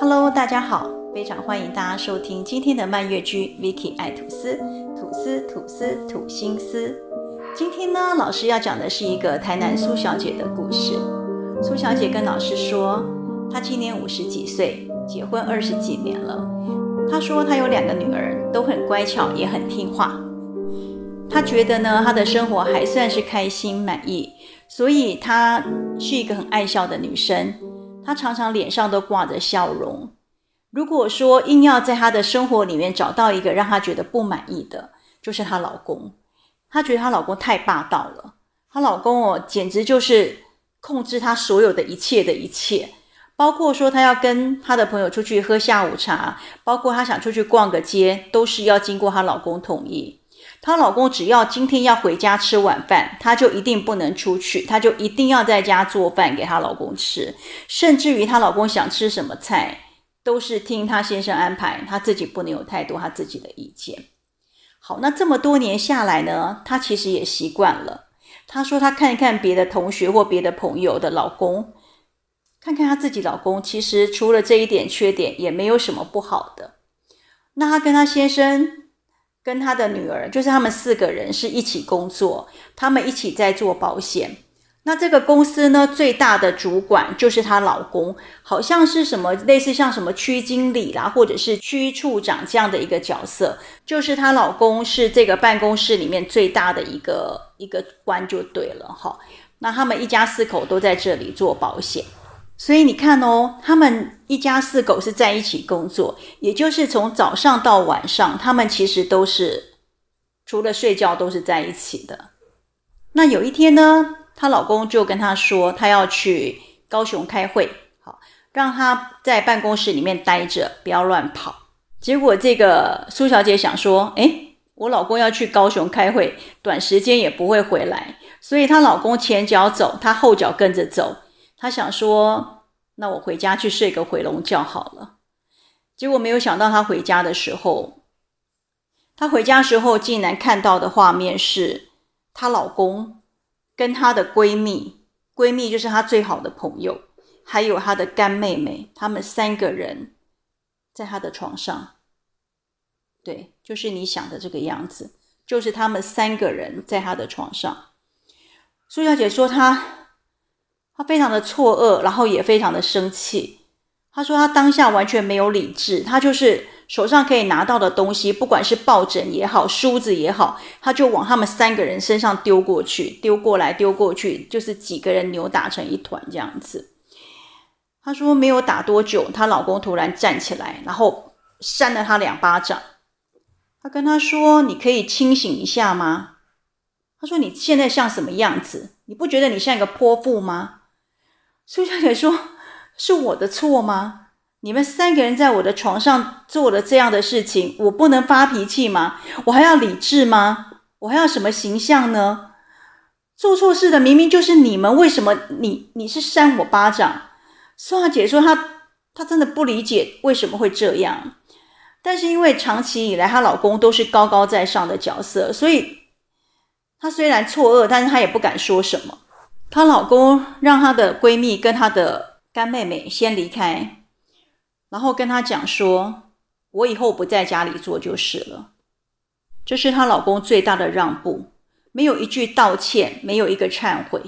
[0.00, 4.58] Hello，大家好，非常欢迎大家收听今天的慢月居 Vicky 爱吐司，
[4.98, 6.98] 吐司吐司吐心思。
[7.54, 10.94] 今天呢，老师要讲的是一个台南苏小姐的故事。
[11.62, 13.04] 苏小姐跟老师说，
[13.52, 16.48] 她今年五十几岁，结婚二十几年了。
[17.12, 20.18] 她说她有两个女儿，都很乖巧，也很听话。
[21.28, 24.32] 她觉得呢，她的生活还算是开心满意，
[24.66, 25.62] 所以她
[25.98, 27.52] 是一个很爱笑的女生。
[28.10, 30.12] 她常常脸上都挂着笑容。
[30.72, 34.90] 如果说硬要在她的生活里面找到一个让她觉得不满意的，
[35.22, 36.12] 就是她老公。
[36.68, 38.34] 她觉得她老公太霸道了。
[38.68, 40.36] 她老公哦，简直就是
[40.80, 42.88] 控制她所有的一切的一切，
[43.36, 50.19] 包括说她要跟她的朋友出去喝下午茶，包括她想出去逛个街，都是要经过她老公同意。
[50.62, 57.34] 她老公只要今天要回家吃晚饭，她就一定不能出去，她就一定要在家做饭给她老公吃。
[57.66, 59.78] 甚至于她老公想吃什么菜，
[60.22, 64.04] 都是听她先生安排，她自己不能有太多她自己的意见。
[64.78, 68.08] 好，那这么多年下来呢，她其实也习惯了。
[68.46, 71.72] 她说她看一看别的同学或别的朋友的老公，
[72.60, 76.74] 看看她自己老公，其实除了这一点缺点，也没有什么不好的。
[77.54, 78.79] 那她跟她先生。
[79.50, 84.36] 跟他的女儿，就是他们四个人是一起工作，他们一起在做保险。
[84.84, 99.18] 那这个公司呢，最大的主管就是她老公，好像是什么类似像什么区经理啦，或者是区处长这样的一个角色，就是她老公是这个办公室里面最大的一个一个官就对了哈。
[99.58, 102.04] 那他们一家四口都在这里做保险。
[102.60, 109.78] 所以你看哦，他们一家四口是在一起工作，也就是从早上到晚上，他们其实都是
[110.44, 112.32] 除了睡觉都是在一起的。
[113.12, 117.66] 那有一天呢，她老公就跟她说，他要去高雄开会，
[118.04, 118.20] 好，
[118.52, 121.54] 让她在办公室里面待着，不要乱跑。
[121.98, 131.16] 结果这个苏小姐想说，诶，我老公要去高雄开会，短时间也不会回来，所以她老公前脚走，她后脚跟着走。
[131.60, 135.18] 她想说，那我回家去睡个回笼觉好了。
[135.94, 138.06] 结果没有想到，她回家的时候，
[139.14, 141.90] 她回家时候竟然看到的画面是
[142.32, 143.20] 她老公
[143.76, 145.04] 跟她的闺蜜，
[145.34, 147.02] 闺蜜就是她最好的朋友，
[147.44, 150.16] 还有她的干妹妹，他们三个人
[150.94, 151.96] 在她的床上。
[153.22, 157.88] 对，就是你想的这个样子，就是他们三个人在她的床上。
[158.88, 159.99] 苏小姐说她。
[161.00, 163.60] 他非常的错愕，然后也非常的生气。
[164.12, 176.92] 他说他当下完全没有理智，他就是手上可以拿到的东西，不管是抱枕也好，梳子也好，他就往他们三个人身上丢过去，丢过来，丢过去，就是几个人扭打成一团这样子。
[178.04, 182.78] 他说没有打多久，她老公突然站起来，然后扇了她两巴掌。
[183.82, 186.32] 他跟她说：“你可以清醒一下吗？”
[187.18, 188.96] 他说：“你现在像什么样子？
[189.06, 190.74] 你不觉得你像一个泼妇吗？”
[191.72, 192.36] 苏小姐说
[192.98, 194.30] ：“是我的错吗？
[194.62, 199.20] 你们三个人在我的床上做了这样的事情，我不能发脾气吗？
[199.44, 200.72] 我还要理智吗？
[200.98, 202.54] 我还要什么形象呢？
[203.36, 207.22] 做错事的明明就是你们，为什么你你是扇我巴掌？”
[207.78, 208.70] 苏小姐说她
[209.14, 211.36] ：“她真的不理解为什么会这样，
[212.02, 216.00] 但是因为长期以来她老公都是高高在上的角色，所以
[216.98, 219.16] 她虽然错愕，但是她也不敢说什么。”
[219.70, 224.04] 她老公让她的闺蜜跟她的干妹妹先离开，
[224.88, 226.24] 然后跟她讲说
[226.72, 228.72] ：“我以后不在家里做就是了。”
[229.64, 231.52] 这是她老公最大的让步，
[231.92, 234.20] 没有一句道歉，没有一个忏悔，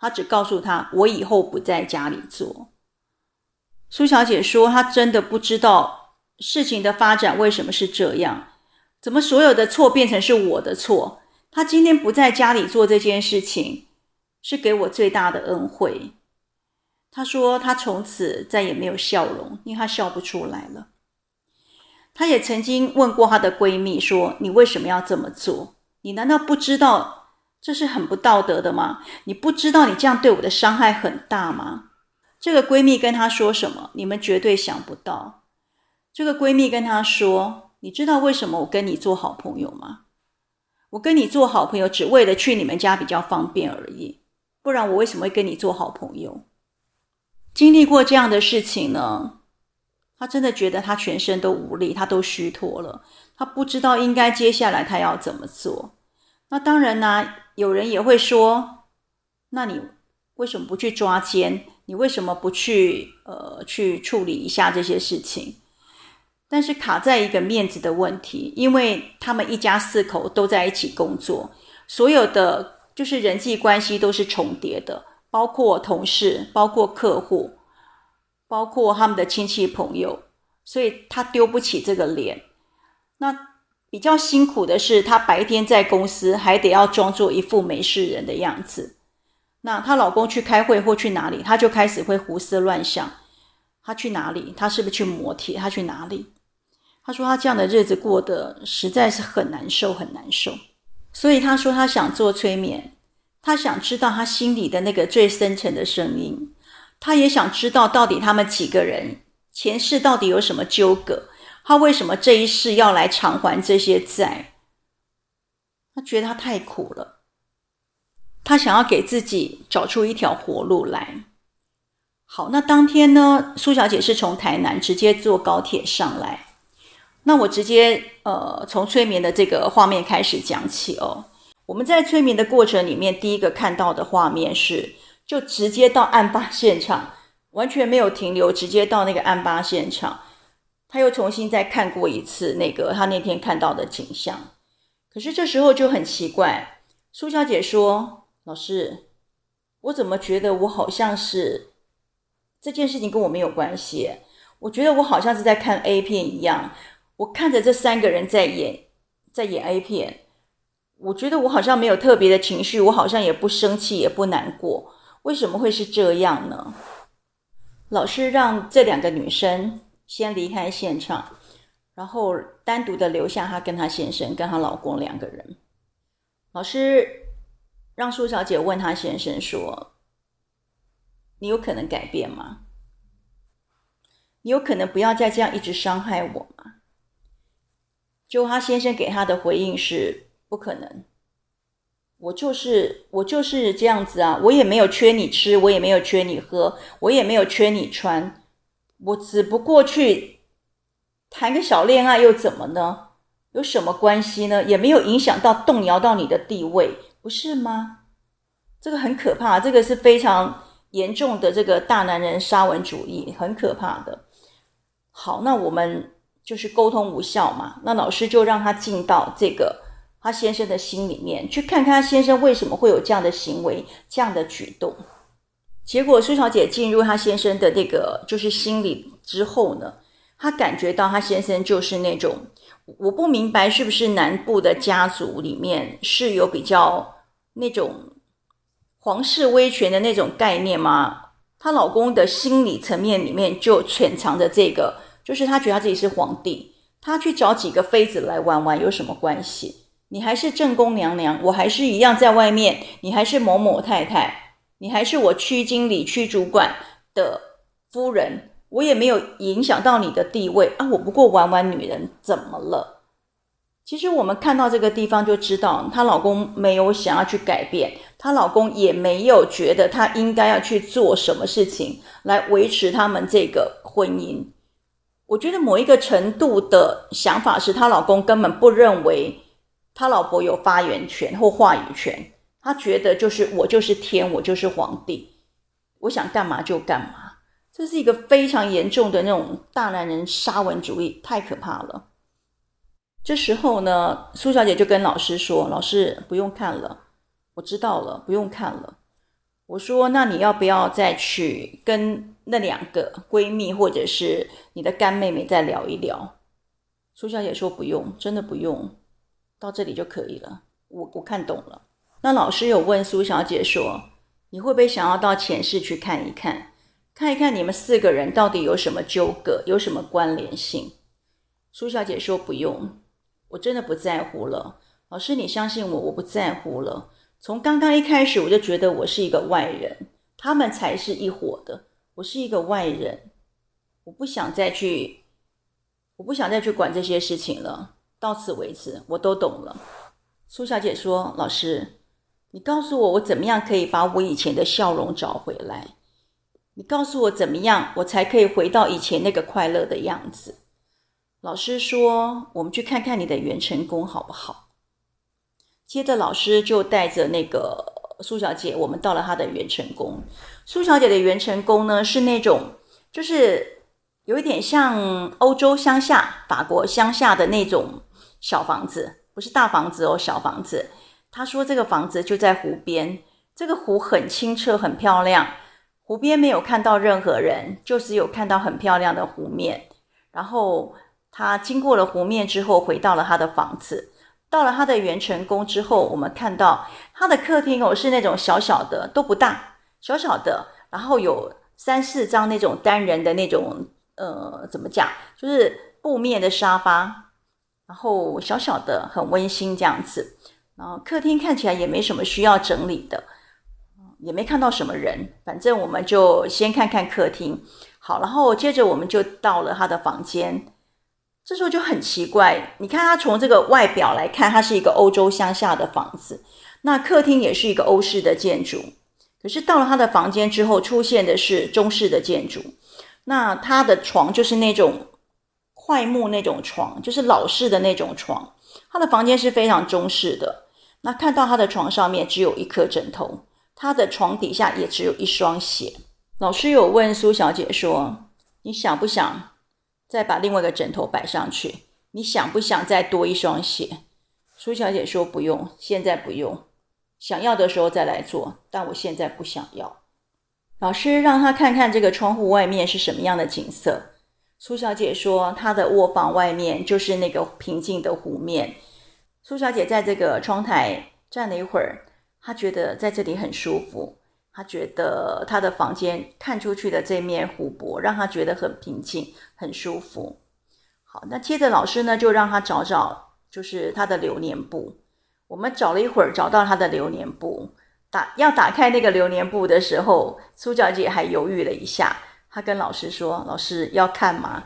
[0.00, 2.72] 他只告诉她：“我以后不在家里做。”
[3.90, 8.48] 苏小姐说：“她真的不知道事情的发展为什么是这样，
[9.02, 11.20] 怎么所有的错变成是我的错？
[11.50, 13.84] 她今天不在家里做这件事情。”
[14.42, 16.12] 是给我最大的恩惠。
[17.10, 20.88] 她说，她从此再也没有笑容，因为她笑不出来了。
[22.12, 25.76] 她也曾经问过她的闺蜜说：“你为什么要这么做？
[26.02, 27.30] 你难道不知道
[27.60, 29.00] 这是很不道德的吗？
[29.24, 31.90] 你不知道你这样对我的伤害很大吗？”
[32.38, 33.90] 这个闺蜜跟她说什么？
[33.94, 35.44] 你们绝对想不到。
[36.12, 40.02] 这个闺蜜跟她说：“你知道为什么我跟你做好朋友吗？
[40.90, 44.20] 我跟你做好朋友，只为了去你们家比较方便而已。”
[44.68, 46.42] 不然我为什么会跟你做好朋友？
[47.54, 49.38] 经历过这样的事情呢，
[50.18, 53.02] 他真的觉得他全身都无力，他都虚脱了，
[53.34, 55.96] 他不知道应该接下来他要怎么做。
[56.50, 58.84] 那当然呢，有人也会说，
[59.48, 59.80] 那你
[60.34, 61.64] 为什么不去抓奸？
[61.86, 65.56] 你为什么不去呃去处理一下这些事情？
[66.46, 71.52] 但是卡在一个面子的问题，因为他们一家四口都在一起工作，
[71.86, 77.52] 所有的就是人际关系都是重叠的，包括同事，包括客户，
[78.48, 80.24] 包括他们的亲戚朋友，
[80.64, 82.42] 所以他丢不起这个脸。
[83.18, 83.38] 那
[83.88, 88.96] 比较辛苦的是，她白天在公司还得要装作一副没事人的样子。
[89.60, 93.08] 那她老公去开会或去哪里，她就开始会胡思乱想。
[93.80, 94.52] 她去哪里？
[94.56, 95.56] 她是不是去磨铁？
[95.56, 96.26] 她去哪里？
[97.04, 100.52] 她说她这样的日子过得实在是很难受，很难受。
[101.20, 102.92] 所以他说他想做催眠，
[103.42, 106.54] 他想知道他心里的那个最深沉的声音。
[107.00, 111.24] 他也想知道到底他们几个人前世到底有什么纠葛。
[111.64, 114.52] 他为什么这一世要来偿还这些债？
[115.92, 117.22] 他觉得他太苦了，
[118.44, 121.24] 他想要给自己找出一条活路来。
[122.26, 126.47] 好，那当天呢，苏小姐是从台南直接坐高铁上来。
[127.24, 131.24] 那我直接呃，从催眠的这个画面开始讲起哦。
[131.66, 134.94] 我们在催眠的过程里面，第一个看到的画面是，
[135.26, 137.12] 就直接到案发现场，
[137.50, 140.20] 完全没有停留，直接到那个案发现场。
[140.88, 144.54] 他又重新再看过一次那个他那天看到的景象，
[145.12, 146.80] 可是这时候就很奇怪。
[147.12, 149.08] 苏小姐说：“老师，
[149.82, 151.74] 我怎么觉得我好像是
[152.62, 154.10] 这件事情跟我没有关系？
[154.60, 156.72] 我觉得我好像是在看 A 片一样，
[157.18, 158.86] 我看着这三个人在演，
[159.32, 160.20] 在演 A 片。
[160.96, 164.92] 我觉得我好像没有特别的情绪，我好像也不生气，也不难过。
[165.22, 166.74] 为什么会是这样呢？”
[167.90, 169.80] 老师让这两个女生。
[170.08, 171.36] 先离开现场，
[171.94, 172.34] 然后
[172.64, 175.58] 单独的留下她跟她先生跟她老公两个人。
[176.52, 177.06] 老师
[177.94, 179.98] 让苏小姐问她先生说
[181.40, 182.60] ：“你有可能改变吗？
[184.40, 186.76] 你有可能不要再这样一直伤害我吗？”
[188.28, 191.04] 就她先生给她的回应是：“不可能，
[192.18, 198.42] 我就是我就是这样子啊，我也没有缺你吃，我也没有缺你喝，我也没有缺你穿。”
[199.04, 200.40] 我只不过去
[201.30, 203.10] 谈个小恋爱又怎么呢？
[203.52, 204.62] 有什么关系呢？
[204.64, 206.90] 也没有影响到、动摇到你的地位，
[207.22, 208.00] 不是吗？
[208.80, 214.26] 这个很可怕，这个是非常严重的这个大男人沙文主义，很可怕的。
[215.10, 216.12] 好，那我们
[216.48, 219.82] 就是沟通无效嘛，那老师就让他进到这个
[220.18, 224.96] 他先生的心里面，去看看他先生为什么会有这样的行为、这样的举动。
[225.84, 229.92] 结果苏小姐进入她先生的那个就是心里之后呢，
[230.38, 232.34] 她感觉到她先生就是那种，
[232.96, 237.14] 我不明白是不是南部的家族里面是有比较
[237.52, 237.94] 那种
[238.98, 241.24] 皇室威权的那种概念吗？
[241.58, 244.94] 她老公的心理层面里面就潜藏着这个，
[245.28, 246.72] 就是他觉得他自己是皇帝，
[247.02, 249.84] 他去找几个妃子来玩玩有什么关系？
[250.08, 254.54] 你还是正宫娘娘，我还是一样在外面，你还是某某太太。
[254.78, 256.74] 你还是我区经理、区主管
[257.12, 257.38] 的
[257.90, 260.88] 夫人，我也没有影响到你的地位啊！
[260.92, 263.02] 我不过玩玩女人，怎么了？
[263.84, 274.42] 其实我们看到这个地方就知道，她老公没有想要去改变，她老公也没有觉得她应该要去做什么事情来维持他们这个婚姻。
[275.28, 279.38] 我觉得某一个程度的想法是，她老公根本不认为
[279.94, 282.32] 他老婆有发言权或话语权。
[282.60, 285.28] 他觉得就是我就是天，我就是皇帝，
[286.00, 287.34] 我想干嘛就干嘛。
[287.70, 292.08] 这是一个非常严重的那种大男人沙文主义，太可怕了。
[293.22, 297.00] 这时候呢，苏小姐就跟老师说：“老师不用看了，
[297.54, 298.96] 我知道了，不用看了。”
[299.66, 306.40] 我说：“那你要不要再去跟那两个闺蜜或者是你的干妹妹再聊一聊？”
[307.14, 308.96] 苏小姐说：“不用，真的不用，
[309.58, 310.62] 到这里就可以了。
[310.88, 311.82] 我我看懂了。”
[312.22, 314.02] 那老师有问苏小姐说
[314.50, 316.72] ：“你会不会想要到前世去看一看，
[317.14, 320.92] 看一看你们四个人到底有什么纠葛，有什么关联性？”
[321.72, 322.98] 苏小姐说：“不用，
[323.48, 324.80] 我真的不在乎了。
[325.10, 327.10] 老师，你相信我，我不在乎了。
[327.40, 331.87] 从刚刚一开始我就觉得我是一个外人，他们才是一伙的，
[332.18, 333.30] 我是一个外人，
[334.02, 335.20] 我不想再去，
[336.16, 337.94] 我不想再去管这些事情了。
[338.18, 339.80] 到此为止，我都懂了。”
[340.48, 342.00] 苏小姐说：“老师。”
[342.50, 345.94] 你告诉我，我怎么样可以把我以前的笑容找回来？
[346.74, 350.56] 你告诉我怎么样，我才可以回到以前那个快乐的样子？
[351.40, 354.70] 老师说，我们去看看你的元辰宫好不好？
[355.86, 360.22] 接着，老师就带着那个苏小姐，我们到了她的元成宫。
[360.64, 362.72] 苏小姐的元成宫呢，是那种
[363.12, 363.82] 就是
[364.24, 368.02] 有一点像欧洲乡下、法国乡下的那种
[368.40, 370.90] 小房子，不是大房子哦，小房子。
[371.30, 373.18] 她说这个房子就在湖边，
[373.54, 375.46] 这个湖很清澈、很漂亮，
[376.02, 379.88] 湖边没有看到任何人，就只有看到很漂亮的湖面。
[380.32, 380.94] 然后
[381.30, 384.12] 她经过了湖面之后，回到了她的房子。
[384.50, 393.86] 到了他的元成宫之后，我们看到他的客厅哦，是那种小小的，都不大，小小的，然后有三四张那种单人的那种，
[394.16, 397.32] 呃，怎么讲，就是布面的沙发，
[397.86, 400.38] 然后小小的，很温馨这样子。
[400.76, 403.24] 然后客厅看起来也没什么需要整理的，
[404.20, 407.62] 也没看到什么人，反正我们就先看看客厅，
[407.98, 410.72] 好，然后接着我们就到了他的房间。
[411.48, 416.44] 这时候就很奇怪，你看他从这个外表来看，它是一个欧洲乡下的房子，
[416.82, 418.84] 那客厅也是一个欧式的建筑。
[419.40, 422.60] 可是到了他的房间之后，出现的是中式的建筑。
[423.24, 425.06] 那他的床就是那种
[425.72, 428.52] 桧木那种床，就是老式的那种床。
[428.92, 430.64] 他的房间是非常中式的。
[431.00, 435.94] 那看到他的床上面只有一颗枕头，他的床底下也只有一双鞋。
[436.40, 438.14] 老师有问苏小姐说
[438.64, 439.52] ：“你想不想？”
[440.08, 443.98] 再把另外一个枕头摆上去，你想不想再多一双鞋？
[444.56, 446.64] 苏小姐说不用，现在不用，
[447.18, 450.04] 想要的时候再来做，但我现在不想要。
[450.80, 454.14] 老师让她看看这个窗户外面是什么样的景色。
[454.58, 458.74] 苏小姐说她的卧房外面就是那个平静的湖面。
[459.42, 462.06] 苏小姐在这个窗台站了一会儿，
[462.40, 464.17] 她觉得在这里很舒服。
[464.58, 470.40] 他觉得他的房间看出去的这面湖泊让他觉得很平静、很舒服。
[471.04, 474.96] 好，那接着老师呢就让他找找，就是他的流年簿。
[475.46, 477.70] 我们找了一会儿，找到他的流年簿。
[478.10, 482.16] 打要打开那个流年簿的时候，苏小姐还犹豫了一下。
[482.50, 484.64] 她跟老师说：“老师要看吗？”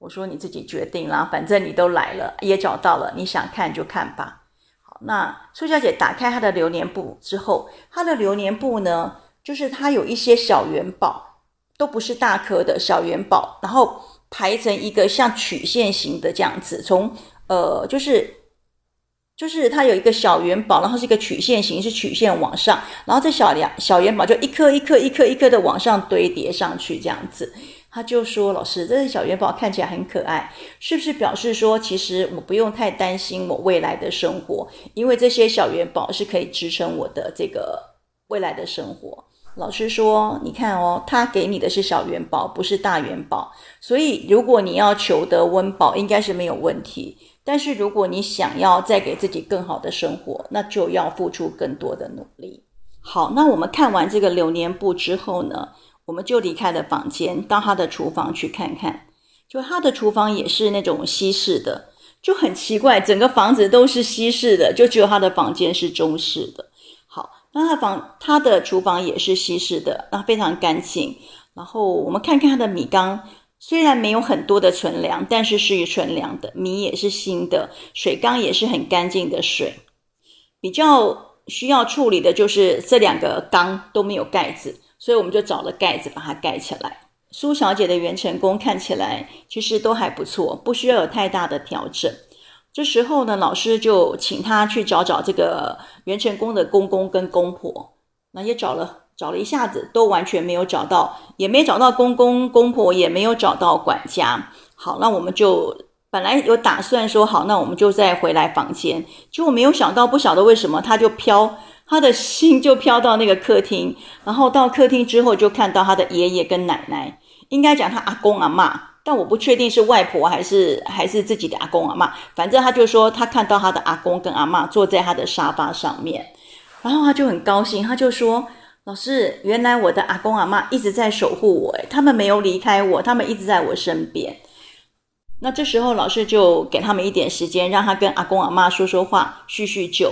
[0.00, 4.42] 我说：“你自己决定啦，反正你都来了，也找到了，你想看就看吧。”
[5.00, 11.42] 那苏小姐打开她的流年簿之后，她的流年簿呢，就是她有一些小元宝，
[11.76, 17.14] 都不是大颗的小元宝，然后排成一个像曲线型的这样子，从
[17.48, 18.34] 呃，就是
[19.36, 27.52] 就是它有一个小元宝，然后是一个曲线型，是曲线往上，然后这小两小元宝就一颗一颗一颗一颗的往上堆叠上去这样子。
[27.94, 37.80] 他就说：“老师，这些小元宝看起来很可爱，是不是表示说，其实我不用太担心我未来的生活，因为这些小元宝是可以支撑我的这个
[38.26, 39.22] 未来的生活？”
[39.54, 47.16] 老师说：“你看哦，他给你的是小元宝，不是大元宝，所以如果你要求得温饱，应该是没有问题。
[47.44, 52.64] 但是如果你想要再给自己更好的生活，那就要付出更多的努力。”
[53.00, 55.68] 好，那我们看完这个流年簿之后呢？
[56.06, 59.06] 我们就离开了房间，到他的厨房去看看。
[59.48, 66.70] 就他的厨房也是那种西式的，就很奇怪，整个房子都是西式的，就只有他的房间是中式的。
[67.06, 71.16] 好，那他房他的厨房也是西式的，那非常干净。
[71.54, 73.28] 然后我们看看他的米缸，
[73.60, 79.74] 虽然没有很多的存粮，但是是纯粮的，米也是新的，水缸也是很干净的水。
[80.60, 84.80] 比较需要处理的就是这两个缸都没有盖子。
[84.98, 87.00] 所以我们就找了盖子把它盖起来。
[87.30, 92.12] 苏小姐的元成宫看起来其实都还不错，不需要有太大的调整。
[92.72, 97.96] 这时候呢，老师就请她去找找这个元成宫的公公跟公婆。
[98.32, 104.50] 那也找了找了一下子，都完全没有找到，也没找到公公公婆，也没有找到管家。
[104.74, 105.76] 好，那我们就
[106.10, 109.04] 本来有打算说好，那我们就再回来房间。
[109.32, 111.56] 结果没有想到，不晓得为什么他就飘。
[111.86, 117.18] 他的心就飘到那个客厅，然后到客厅之后就看到他的爷爷跟奶奶，
[117.50, 118.72] 应该讲他阿公阿嬷，
[119.04, 122.10] 但我不确定是外婆还是还是自己的阿公阿嬷。
[122.34, 126.26] 反正他就说他看到他的阿公跟阿嬷坐在他的沙发上面，
[126.82, 128.46] 然后他就很高兴，他就说
[128.84, 134.36] ：“老师，原来我的阿公阿嬷一直在守护我，他们没有离开我，他们一直在我身边。”
[135.40, 140.10] 那这时候老师就给他们一点时间，让他跟阿公阿嬷说说话，叙叙旧。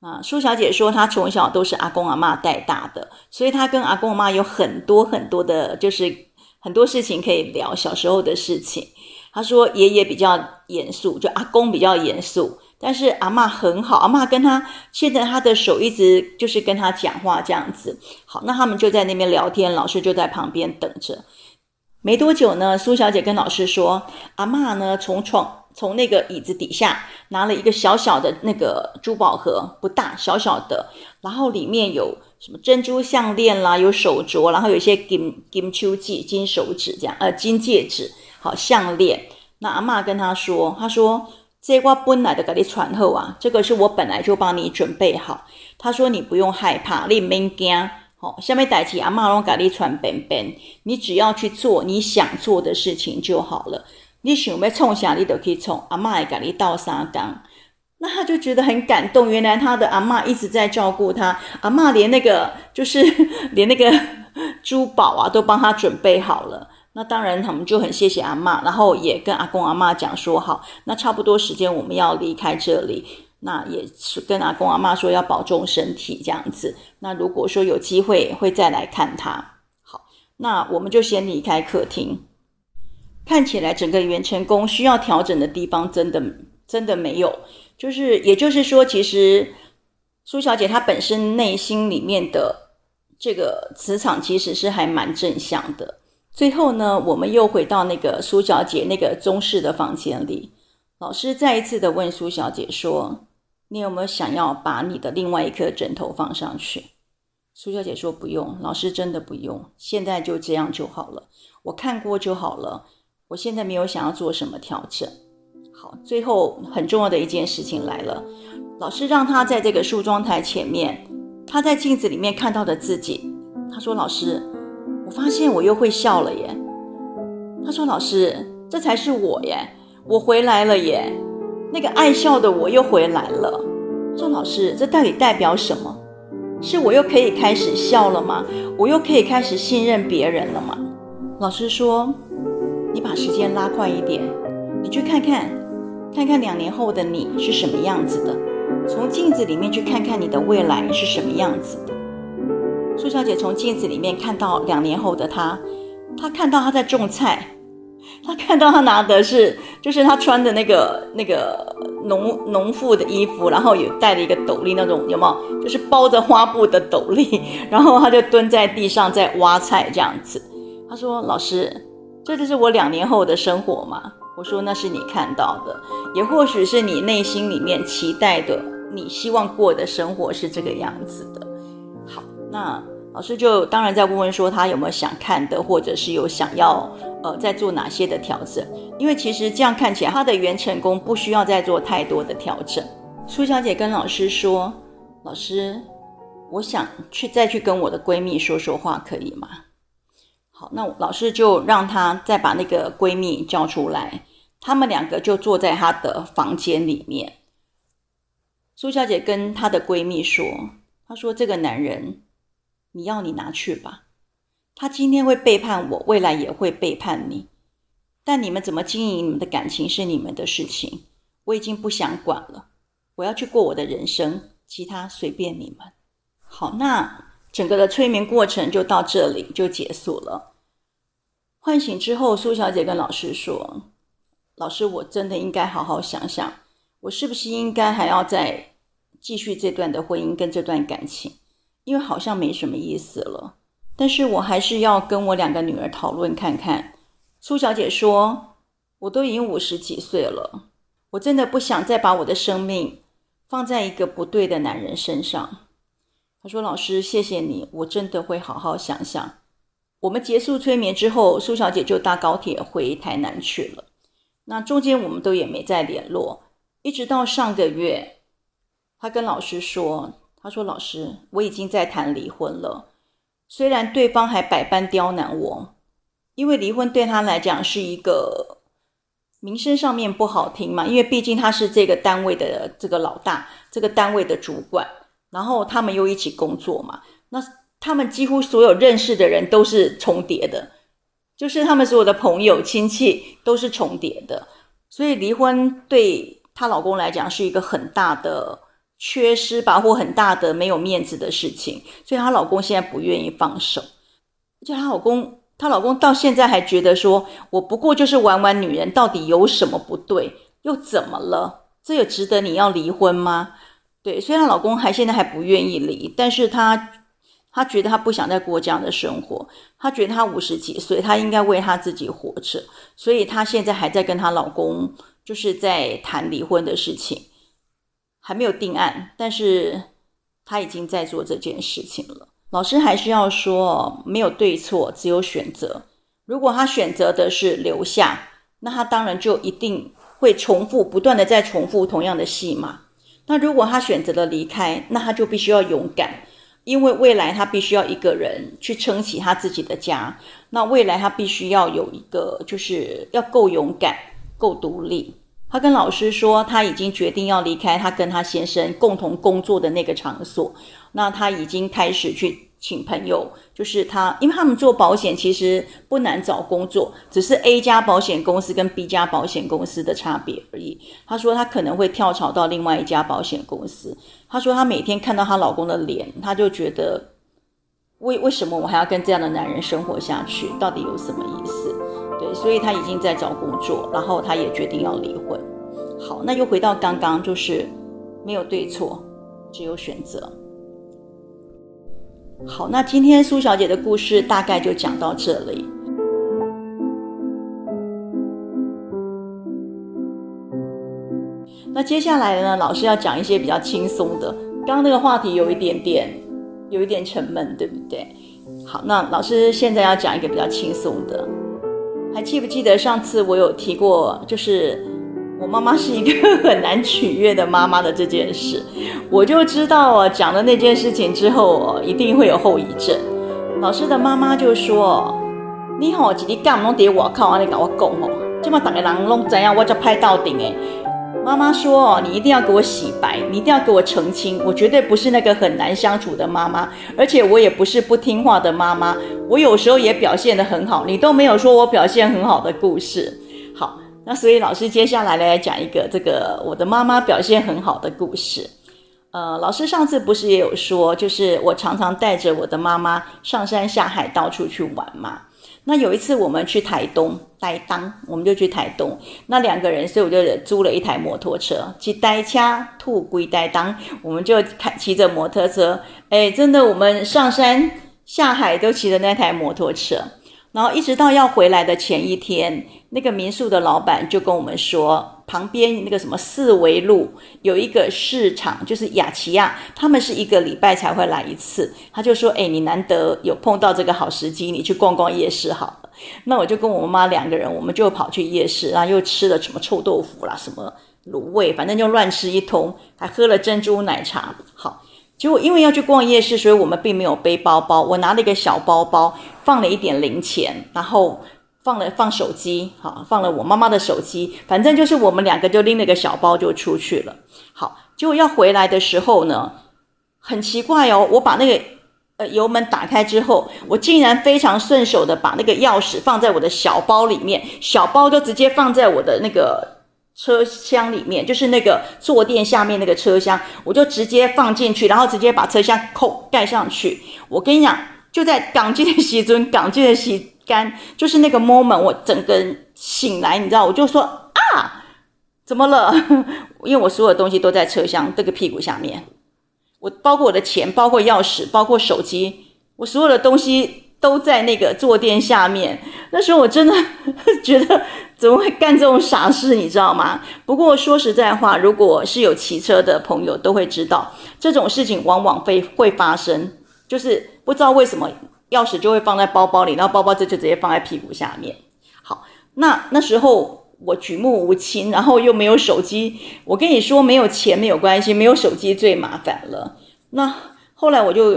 [0.00, 6.14] 啊，苏小姐说她从小都是阿公阿嬷带大的，所以她跟阿公阿嬷有很多很多的，就是
[6.58, 8.88] 很多事情可以聊小时候的事情。
[9.32, 18.00] 她说爷爷比较严肃，就阿公比较严肃，但是阿嬷很好，阿嬷跟他牵着他的手，一直就是跟他讲话这样子。
[18.24, 21.24] 好，那他们就在那边聊天，老师就在旁边等着。
[22.00, 24.02] 没多久呢，苏小姐跟老师说，
[24.36, 25.58] 阿嬷呢从床。
[25.80, 30.90] 从那个椅子底下拿了一个小小的那个珠宝盒，不大，小小的，
[31.22, 39.24] 然后里面有什么珍珠项链啦，有手镯，然后有一些金金秋季、金手指这样，呃，金戒指，好项链。
[39.60, 41.26] 那阿嬷跟他说，他说
[41.62, 45.46] 这我本来就给你传后啊，这个是我本来就帮你准备好。
[45.78, 47.88] 他说你不用害怕，你免惊。
[48.18, 53.82] 好，下面代替阿嬷拢给你传便便，你只要去做你想做的事情就好了。
[54.22, 55.82] 你想要冲啥，你都可以冲。
[55.90, 57.42] 阿嬷会给你倒三缸，
[57.98, 59.30] 那他就觉得很感动。
[59.30, 63.02] 原来他的阿嬷一直在照顾他，阿嬷连那个就是
[63.52, 63.90] 连那个
[64.62, 66.68] 珠宝啊都帮他准备好了。
[66.92, 73.06] 那当然，他们就很谢谢阿嬷，然后也跟阿公阿嬷讲说好，那差不多时间我们要离开这里，
[73.40, 76.76] 那也是跟阿公阿嬷说要保重身体这样子。
[76.98, 80.02] 那如果说有机会会再来看他，好，
[80.38, 82.24] 那我们就先离开客厅。
[83.30, 86.20] 看起来整个元成宫需要调整的地方真的
[86.66, 87.32] 真的没有，
[87.78, 89.54] 就是也就是说，其实
[90.24, 92.72] 苏小姐她本身内心里面的
[93.20, 96.00] 这个磁场其实是还蛮正向的。
[96.32, 100.50] 最后呢，我们又回到那个苏小姐那个中式的房间里。
[100.98, 103.26] 老师再一次的问苏小姐说
[103.70, 106.86] ：“你有没有想要把你的另外一颗枕头放上去？”
[107.54, 111.28] 苏小姐说：“不用，老师真的不用，现在就这样就好了。
[111.62, 112.86] 我看过就好了，
[113.30, 115.08] 我现在没有想要做什么调整。”
[115.72, 118.22] 好，最后很重要的一件事情来了，
[118.80, 121.06] 老师让他在这个梳妆台前面，
[121.46, 123.32] 他在镜子里面看到的自己。
[123.72, 124.42] 他说：“老师。”
[125.06, 126.56] 我发现我又会笑了耶。
[127.64, 129.56] 他说：“老师，这才是我耶，
[130.04, 131.12] 我回来了耶，
[131.72, 133.60] 那个爱笑的我又回来了。”
[134.16, 135.96] 说：“老师，这到底代表什么？
[136.60, 138.44] 是我又可以开始笑了吗？
[138.76, 140.78] 我又可以开始信任别人了吗？”
[141.40, 142.14] 老师说
[142.92, 144.22] ：“你把时间拉快一点，
[144.82, 145.48] 你去看看，
[146.14, 148.36] 看看两年后的你是什么样子的，
[148.88, 151.94] 从镜子里面去看看你的未来是什么样子的。”
[152.98, 155.58] 苏小姐从镜子里面看到两年后的她，
[156.20, 157.46] 她看到她在种菜，
[158.24, 161.74] 她看到她拿的是，就是她穿的那个那个
[162.04, 165.62] 农农妇的衣服，然后有戴了一个斗笠那种，有没有？
[165.62, 170.42] 就是包着花布的斗笠，然后她就蹲在地上在挖菜这样子。
[170.88, 171.72] 她说：“老师，
[172.30, 175.78] 这就是我两年后的生活吗？”我说：“那是你看到的，
[176.14, 178.58] 也或许是你内心里面期待的，
[178.92, 181.46] 你希望过的生活是这个样子的。”
[182.06, 182.82] 好，那。
[183.12, 186.88] 老师就当然在问问说他有没有想看的，或者是有想要
[187.24, 188.64] 呃再做哪些的调整？
[189.00, 192.84] 因为其实这样看起来，他的原成功不需要再做太多的调整。
[193.26, 194.72] 苏小姐跟老师说
[195.26, 195.82] ：“老师，
[196.52, 199.48] 我想去再去跟我的闺蜜说说话，可以吗？”
[200.60, 204.26] 好，那老师就让她再把那个闺蜜叫出来，
[204.60, 207.38] 他们两个就坐在她的房间里面。
[208.76, 210.44] 苏小姐跟她的闺蜜说
[211.08, 212.24] ：“她说这个男人。”
[212.92, 214.02] 你要你拿去吧，
[214.74, 217.48] 他今天会背叛我，未来也会背叛你。
[218.22, 221.04] 但你们怎么经营你们的感情是你们的事情，
[221.44, 222.66] 我已经不想管了。
[223.14, 225.90] 我要去过我的人生，其他随便你们。
[226.42, 230.52] 好，那整个的催眠过程就到这里就结束了。
[231.58, 233.82] 唤醒之后，苏小姐跟老师说
[234.56, 236.52] ：“老师，我真的应该好好想想，
[237.00, 238.74] 我是不是应该还要再
[239.20, 241.32] 继续这段的婚姻跟这段感情？”
[241.84, 243.56] 因为好像没什么意思了，
[243.96, 246.94] 但是我还是要跟我两个女儿讨论看看。
[247.40, 248.56] 苏小姐说
[249.00, 250.68] ：“我都已经五十几岁了，
[251.10, 253.02] 我真的不想再把我的生命
[253.48, 255.66] 放在一个不对的男人身上。”
[256.42, 259.38] 他说：“老师，谢谢你，我真的会好好想想。”
[260.00, 263.84] 我们结束催眠之后，苏小姐就搭高铁回台南去了。
[264.44, 266.42] 那中间我们都也没再联络，
[266.82, 268.22] 一直到上个月，
[268.98, 270.14] 她跟老师说。
[270.42, 272.86] 他说：“老师，我已经在谈离婚了。
[273.46, 275.74] 虽然对方还百般刁难我，
[276.34, 278.62] 因为离婚对他来讲是一个
[279.40, 280.86] 名声上面不好听嘛。
[280.86, 284.88] 因为毕竟他是这个单位的这个老大，这个单位的主管，
[285.30, 287.00] 然后他们又一起工作嘛。
[287.30, 287.42] 那
[287.78, 290.70] 他们几乎所有认识的人都是重叠的，
[291.36, 294.48] 就是他们所有的朋友亲戚都是重叠的。
[294.88, 298.60] 所以离婚对她老公来讲是一个很大的。”
[299.02, 303.80] 缺失吧，或很大的没有面子的事情，所以她老公现在不愿意放手。
[303.80, 310.30] 而且她老公，她老公到现在还觉得说，我不过就是玩玩女人，到底有什么不对？
[310.64, 311.68] 又怎么了？
[311.82, 313.54] 这有值得你要离婚吗？
[314.02, 316.92] 对，所以她老公还现在还不愿意离，但是她
[317.52, 322.62] 他觉得他不想再过这样的生活，他觉得他五十几岁，他应该为他自己活着，
[322.94, 327.24] 所以他现在还在跟她老公就是在谈离婚的事情，
[328.20, 329.82] 还没有定案，但是
[330.44, 332.28] 他已经在做这件事情了。
[332.50, 335.82] 老师还是要说，没有对错，只有选择。
[336.26, 338.28] 如果他选择的是留下，
[338.60, 342.82] 那他当然就一定会重复，不断的在重复同样的戏码。
[343.30, 346.10] 那如果他选择了离开，那他就必须要勇敢。
[346.64, 350.18] 因为未来他必须要一个人去撑起他自己的家，
[350.50, 353.96] 那未来他必须要有一个，就是要够勇敢、
[354.36, 355.14] 够独立。
[355.48, 360.52] 他跟老师说，他已经决定要离开他跟他先生共同工作的那个场所，
[360.92, 362.49] 那他已经开始去。
[362.60, 370.78] 请朋友，就是他，因为他们做保险其实不难找工作，只是 A 家保险公司跟 B 家保险公司的差别而已。
[371.06, 373.96] 他说他可能会跳槽到另外一家保险公司。
[374.28, 377.02] 他说他每天看到她老公的脸，他就觉得
[378.00, 380.50] 为为什么我还要跟这样的男人生活下去？
[380.60, 381.74] 到底有什么意思？
[382.20, 385.40] 对，所以他已经在找工作，然后他也决定要离婚。
[385.98, 387.66] 好，那又回到刚刚，就是
[388.26, 389.02] 没有对错，
[389.50, 390.30] 只有选择。
[392.46, 395.64] 好，那今天苏小姐的故事大概就讲到这里。
[401.72, 404.34] 那接下来呢，老师要讲一些比较轻松的。
[404.66, 406.12] 刚刚那个话题有一点点，
[406.70, 408.06] 有一点沉闷，对不对？
[408.66, 411.28] 好，那老师现在要讲一个比较轻松的。
[412.14, 414.89] 还记不记得上次我有提过，就是。
[415.40, 418.62] 我妈妈是一个很难取悦的妈妈的这件事，
[419.08, 422.94] 我就知道啊，讲了那件事情之后，一定会有后遗症。
[423.62, 425.18] 老师的妈妈就说
[425.80, 428.10] ：“你好，几滴杠拢叠我靠，你跟我讲哦，
[428.42, 430.54] 这么大个人拢怎样，我就拍到顶诶。”
[431.24, 438.94] 妈妈说：“哦，你一定要给我洗白，你一定要给我澄清，我绝对不是那个很难相处的妈妈，而且我也不是不听话的妈妈，
[439.26, 443.18] 我有时候也表现得很好，你都没有说我表现很好的故事。”
[444.10, 448.44] 那所以老师接下来来讲一个这个我的妈妈表现很好的故事。
[449.12, 455.20] 呃，老师上次不是也有说，就是我常常带着我的妈妈上山下海到处去玩嘛。
[455.62, 467.70] 那有一次我们去台东呆当，我们就去台东，那两个人，所以我就租了一台摩托车，骑呆掐兔龟呆当，我们就开骑着摩托车，哎，真的我们上山
[468.04, 469.98] 下海都骑着那台摩托车。
[470.52, 477.08] 然后一直到要回来的前一天，那个民宿的老板就跟我们说，旁边那个什么四维路
[477.42, 481.72] 有一个市场，就是雅琪亚，他们是一个礼拜才会来一次。
[481.92, 485.90] 他就说：“哎，你难得有碰到这个好时机，你去逛逛夜市好了。”
[486.24, 490.72] 那我就跟我妈妈两个人，我们就跑去夜市，然后又吃了什么臭豆腐啦，什么
[491.06, 494.34] 卤味，反正就乱吃一通，还喝了珍珠奶茶。
[494.54, 494.82] 好。
[495.20, 497.82] 结果因为要去逛夜市，所以我们并没有背包包。
[497.82, 501.20] 我拿了一个小包包，放了一点零钱，然后
[501.62, 504.38] 放了放手机，好，放了我妈妈的手机。
[504.48, 507.14] 反正就是我们两个就拎了个小包就出去了。
[507.52, 509.52] 好，结果要回来的时候呢，
[510.18, 511.62] 很奇怪哦，我把那个
[512.16, 519.79] 呃油门打开之后，我竟然非常顺手的把那个钥匙放在我的小包里面，小包就直接放在我的那个。
[520.22, 527.00] 车厢里面就是那个坐垫下面那个车厢，我就直接放进去，然后直接把车厢扣盖上去。
[527.30, 527.78] 我跟你讲，
[528.12, 534.84] 就在港机的时阵，港机的时间，就是那个 moment，我整个人醒来，你知道，我就说啊，
[535.46, 535.94] 怎么了？
[536.64, 539.02] 因为我所有东西都在车厢这个屁股下面，
[539.78, 542.44] 我包括我的钱，包括钥匙，包括手机，
[542.76, 543.84] 我所有的东西。
[544.00, 545.78] 都在那个坐垫下面，
[546.10, 546.74] 那时候我真的
[547.44, 547.82] 觉得
[548.16, 550.22] 怎么会干这种傻事，你知道吗？
[550.46, 556.50] 不过说实在话，如果是有骑车的朋友都会知道，这种事情往往会会发生，
[556.88, 558.10] 就是不知道为什么
[558.48, 561.54] 钥匙就会放在包包里，然后包包这就直接放在屁股下面。
[562.02, 569.76] 好，那那时候我举目无亲，然后又没有手机，我跟你说没有钱没有关系，没有手机最麻烦了。
[570.08, 570.34] 那
[570.72, 571.36] 后来我就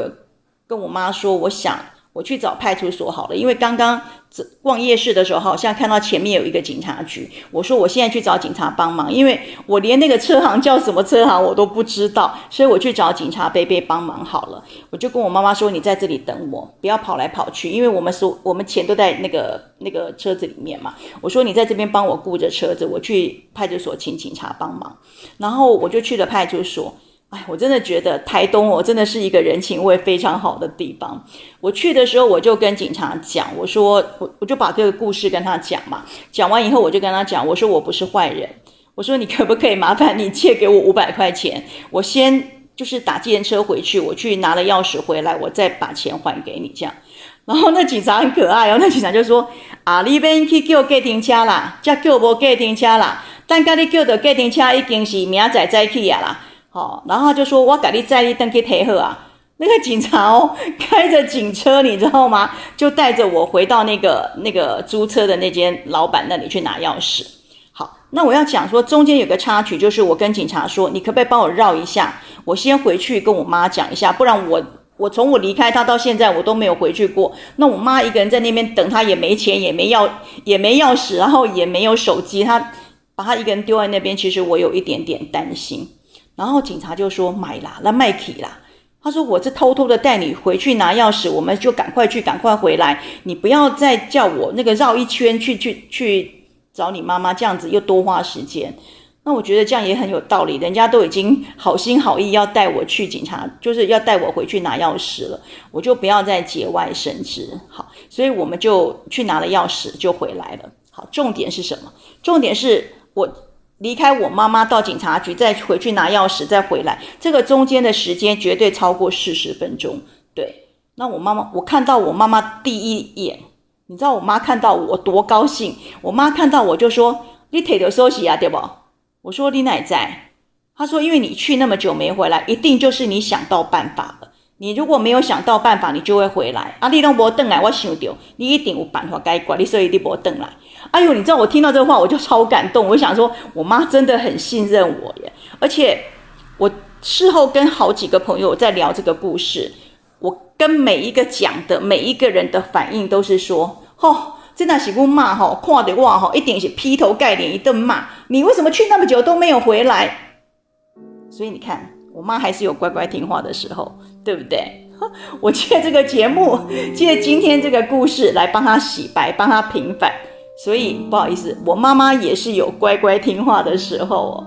[0.66, 1.78] 跟我妈说，我想。
[2.14, 4.00] 我去找派出所好了，因为刚刚
[4.62, 7.28] 逛夜市的时候，好像看到前面有一个警察局。
[7.50, 14.64] 我说我现在去找警察帮忙，因为我连那个车行叫什么车行我都不知道，所以我去找警察伯伯帮忙好了。
[14.92, 24.98] 我就跟我妈妈说：“你在这里等我，不要跑来跑去，因为我们所我们钱都在那个那个车子里面嘛。”我说：“你在这边帮我顾着车子，我去派出所请警察帮忙。”
[25.40, 26.96] 然后我就去了派出所。
[27.34, 31.26] 哎，我真的觉得台东哦，真的是一个人情味非常好的地方。
[31.60, 36.06] 我去的时候，我就跟警察讲，我说我我就把这个故事跟他讲嘛。
[36.32, 38.48] 讲完以后，我就跟他讲，我说我不是坏人，
[38.94, 46.94] 我说你可不可以麻烦你借给我五百块钱，我先就是打计程车回去，我去拿了钥匙回来，我再把钱还给你这样。
[47.46, 49.50] 然后那警察很可爱哦，那警察就说
[49.84, 56.40] ：“啊，你边去叫计程车啦，叫叫无计程车啦，但甲你叫的计程车已经是明仔载去啊啦。”
[56.74, 62.50] 好，然后他就说：“我甲你载你登去配合啊。”那个警察哦， 开着警车，你知道吗？
[62.76, 67.24] 就带着我回到那个那个租车的那间老板那里去拿钥匙。
[67.72, 72.20] 好，那我要讲说中间有个插曲，就是我跟警察说：“你可不可以帮我绕一下？
[72.44, 74.60] 我先回去跟我妈讲一下，不然我。”
[74.96, 77.36] 我从我离开他到现在，我都没有回去过。
[77.56, 80.08] 那我妈一个人在那边等，他也没钱，也没钥，
[80.44, 82.72] 也没钥匙，然后也没有手机，他
[83.16, 84.16] 把他一个人丢在那边。
[84.16, 85.90] 其实我有一点点担心。
[86.36, 88.60] 然后警察就说：“买啦，那卖起啦。”
[89.04, 93.02] 他说：“我是偷偷的带你回去拿钥匙，我们就赶快去，赶快回来。
[93.24, 98.74] 你不要再叫我那个绕一圈去去去找你妈妈，这样子又多花时间。”
[99.26, 105.40] 那我觉得这样也很有道理，人家都已经好心好意要带我去警察，就是要带我回去拿钥匙了，
[105.72, 107.50] 我就不要再节外生枝。
[107.70, 110.70] 好，所以我们就去拿了钥匙就回来了。
[110.92, 111.94] 好，重点是什么？
[112.22, 113.26] 重点是我
[113.80, 120.00] 离开我妈妈到警察局，再回去拿钥匙，再回来，这个中间的时间绝对超过四十分钟。
[120.34, 123.40] 对，那我妈妈，我看到我妈妈第一眼，
[123.88, 125.76] 你知道我妈看到我多高兴？
[126.02, 128.58] 我妈看到我就说：“你腿都休息啊，对不？”
[129.24, 130.32] 我说你奶在，
[130.76, 134.33] 他说因为你去那么久没回来，一定就是你想到办法了。
[134.58, 136.76] 你如果没有想到办法，你就会回来。
[136.80, 140.50] 啊，你都没回来，我想到你一定有办法解决，你所以你没回来。
[140.92, 142.88] 哎呦，你知道我听到这话，我就超感动。
[142.88, 145.32] 我想说，我妈真的很信任我耶。
[145.60, 146.04] 而且
[146.58, 146.70] 我
[147.02, 149.72] 事后跟好几个朋友在聊这个故事，
[150.20, 154.34] 我跟每一个讲的每一个人的反应都是说，哦。
[154.56, 158.08] 真的是我妈吼，看到我吼，一定是劈头盖脸一顿骂。
[158.28, 160.16] 你为什么去那么久都没有回来？
[161.32, 164.88] 所以你看，我妈还是有乖乖听话的时候，对不对？
[165.42, 166.58] 我借这个节目，
[166.96, 170.12] 借今天这个故事来帮他洗白，帮他平反。
[170.56, 174.44] 所以不好意思，我妈妈也是有乖乖听话的时候哦。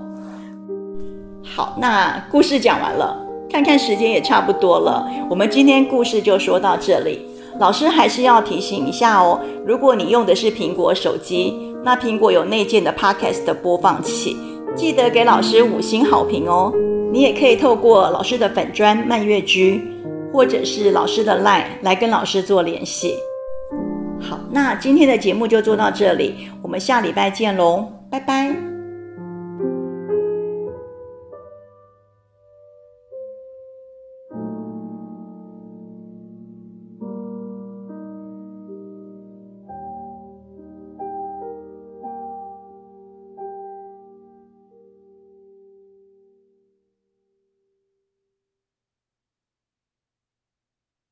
[1.45, 3.17] 好，那故事讲完了，
[3.51, 7.27] 看看时间也差不多了，我们今天故事就说到这里。
[7.59, 14.37] 老师还是要提醒一下哦，如果你用的是苹果手机，那苹果有内建的 Podcast 的播放器，
[14.75, 16.73] 记得给老师五星好评哦。
[17.12, 19.81] 你也可以透过老师的粉专蔓越居，
[20.33, 23.14] 或者是老师的 Line 来跟老师做联系。
[24.21, 28.76] 好，那今天的节目就做到这里，我们下礼拜见喽，拜拜。